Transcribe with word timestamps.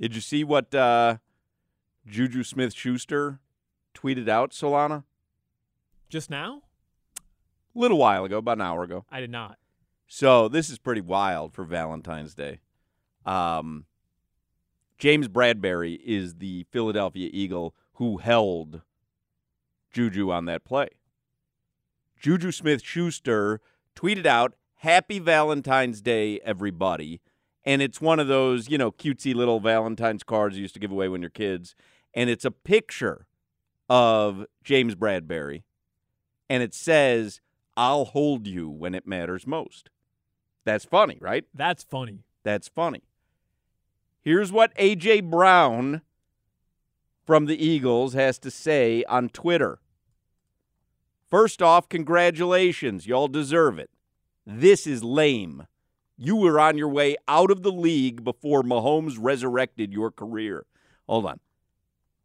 Did 0.00 0.14
you 0.14 0.22
see 0.22 0.44
what 0.44 0.74
uh, 0.74 1.18
Juju 2.06 2.42
Smith 2.42 2.72
Schuster 2.72 3.38
tweeted 3.94 4.30
out, 4.30 4.52
Solana? 4.52 5.04
Just 6.08 6.30
now? 6.30 6.62
A 7.76 7.78
little 7.78 7.98
while 7.98 8.24
ago, 8.24 8.38
about 8.38 8.56
an 8.56 8.62
hour 8.62 8.82
ago. 8.82 9.04
I 9.10 9.20
did 9.20 9.30
not. 9.30 9.58
So 10.08 10.48
this 10.48 10.70
is 10.70 10.78
pretty 10.78 11.02
wild 11.02 11.52
for 11.52 11.64
Valentine's 11.64 12.34
Day. 12.34 12.60
Um, 13.26 13.84
James 14.96 15.28
Bradberry 15.28 16.00
is 16.02 16.36
the 16.36 16.64
Philadelphia 16.70 17.28
Eagle 17.30 17.74
who 17.94 18.16
held 18.16 18.80
Juju 19.92 20.30
on 20.30 20.46
that 20.46 20.64
play. 20.64 20.88
Juju 22.18 22.52
Smith 22.52 22.82
Schuster 22.82 23.60
tweeted 23.94 24.24
out, 24.24 24.54
Happy 24.76 25.18
Valentine's 25.18 26.00
Day, 26.00 26.40
everybody. 26.40 27.20
And 27.64 27.82
it's 27.82 28.00
one 28.00 28.18
of 28.18 28.28
those, 28.28 28.68
you 28.68 28.78
know, 28.78 28.90
cutesy 28.90 29.34
little 29.34 29.60
Valentine's 29.60 30.22
cards 30.22 30.56
you 30.56 30.62
used 30.62 30.74
to 30.74 30.80
give 30.80 30.92
away 30.92 31.08
when 31.08 31.20
you're 31.20 31.30
kids. 31.30 31.74
And 32.14 32.30
it's 32.30 32.44
a 32.44 32.50
picture 32.50 33.26
of 33.88 34.46
James 34.64 34.94
Bradberry. 34.94 35.62
And 36.48 36.62
it 36.62 36.74
says, 36.74 37.40
I'll 37.76 38.06
hold 38.06 38.46
you 38.46 38.68
when 38.68 38.94
it 38.94 39.06
matters 39.06 39.46
most. 39.46 39.90
That's 40.64 40.84
funny, 40.84 41.18
right? 41.20 41.44
That's 41.54 41.84
funny. 41.84 42.24
That's 42.42 42.68
funny. 42.68 43.02
Here's 44.22 44.52
what 44.52 44.72
A.J. 44.76 45.22
Brown 45.22 46.02
from 47.24 47.46
the 47.46 47.64
Eagles 47.64 48.14
has 48.14 48.38
to 48.40 48.50
say 48.50 49.04
on 49.04 49.28
Twitter. 49.28 49.78
First 51.30 51.62
off, 51.62 51.88
congratulations. 51.88 53.06
Y'all 53.06 53.28
deserve 53.28 53.78
it. 53.78 53.90
This 54.44 54.86
is 54.86 55.04
lame. 55.04 55.66
You 56.22 56.36
were 56.36 56.60
on 56.60 56.76
your 56.76 56.90
way 56.90 57.16
out 57.26 57.50
of 57.50 57.62
the 57.62 57.72
league 57.72 58.22
before 58.22 58.62
Mahomes 58.62 59.16
resurrected 59.18 59.90
your 59.90 60.10
career. 60.10 60.66
Hold 61.08 61.24
on. 61.24 61.40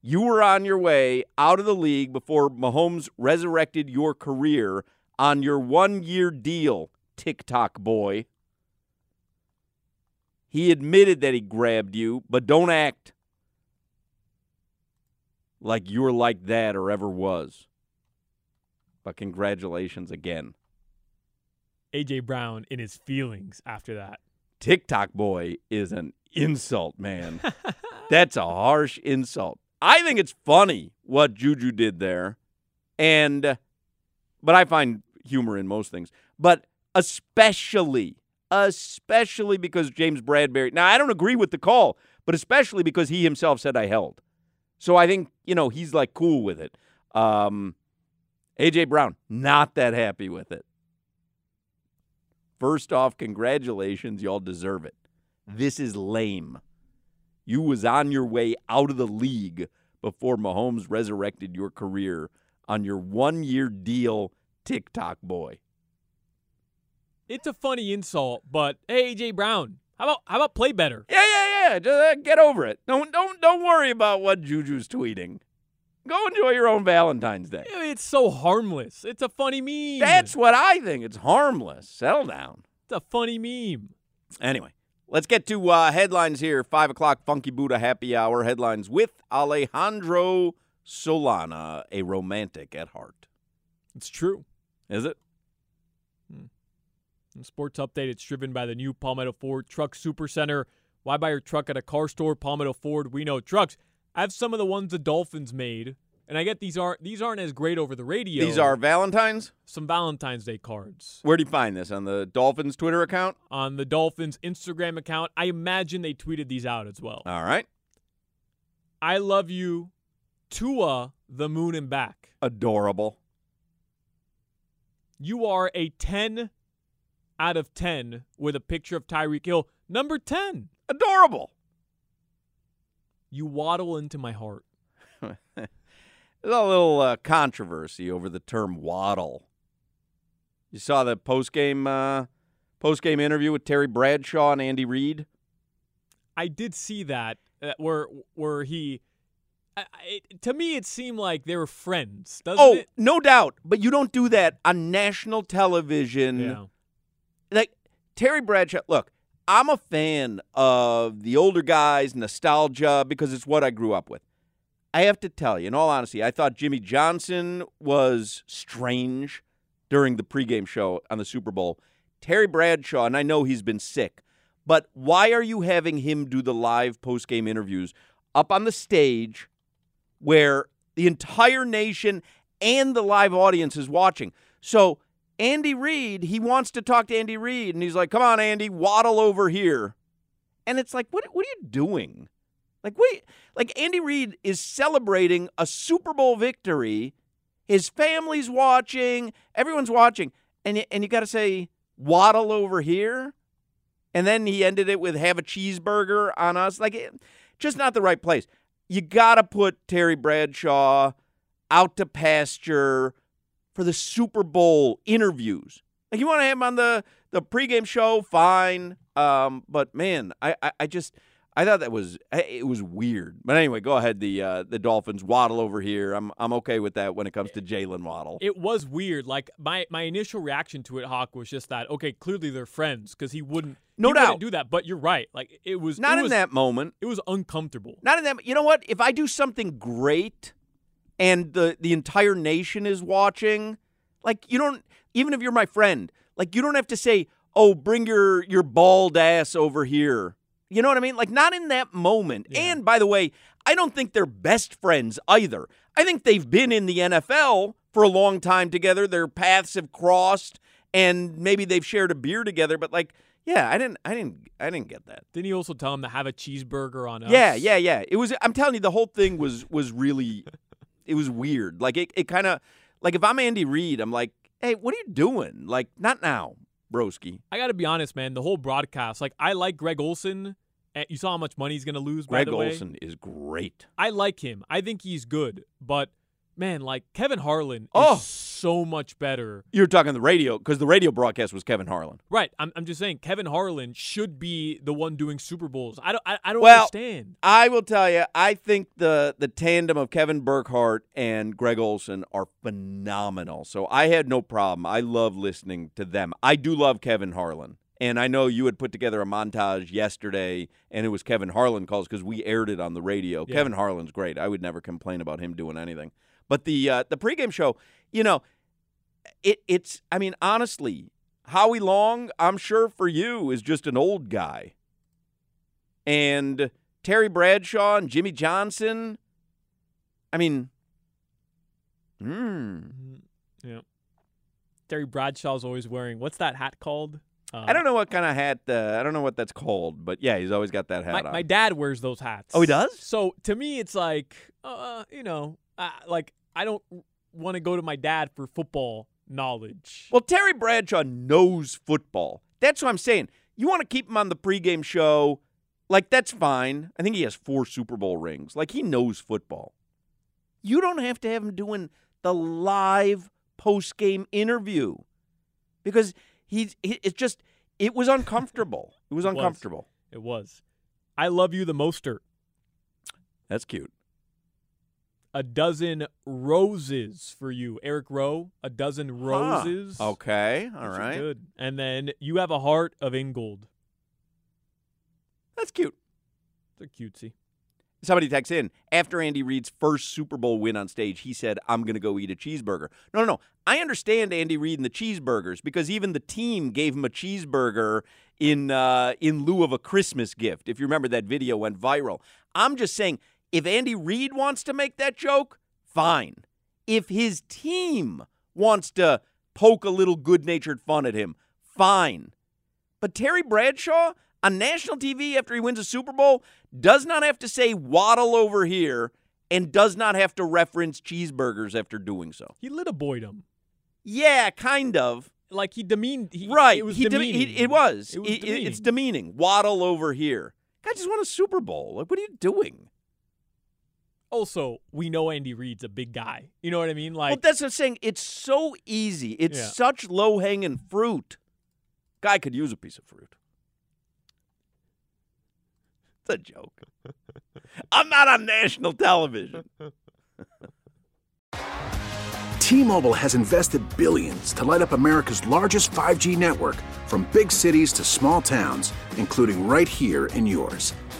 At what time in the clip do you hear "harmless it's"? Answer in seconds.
78.29-79.23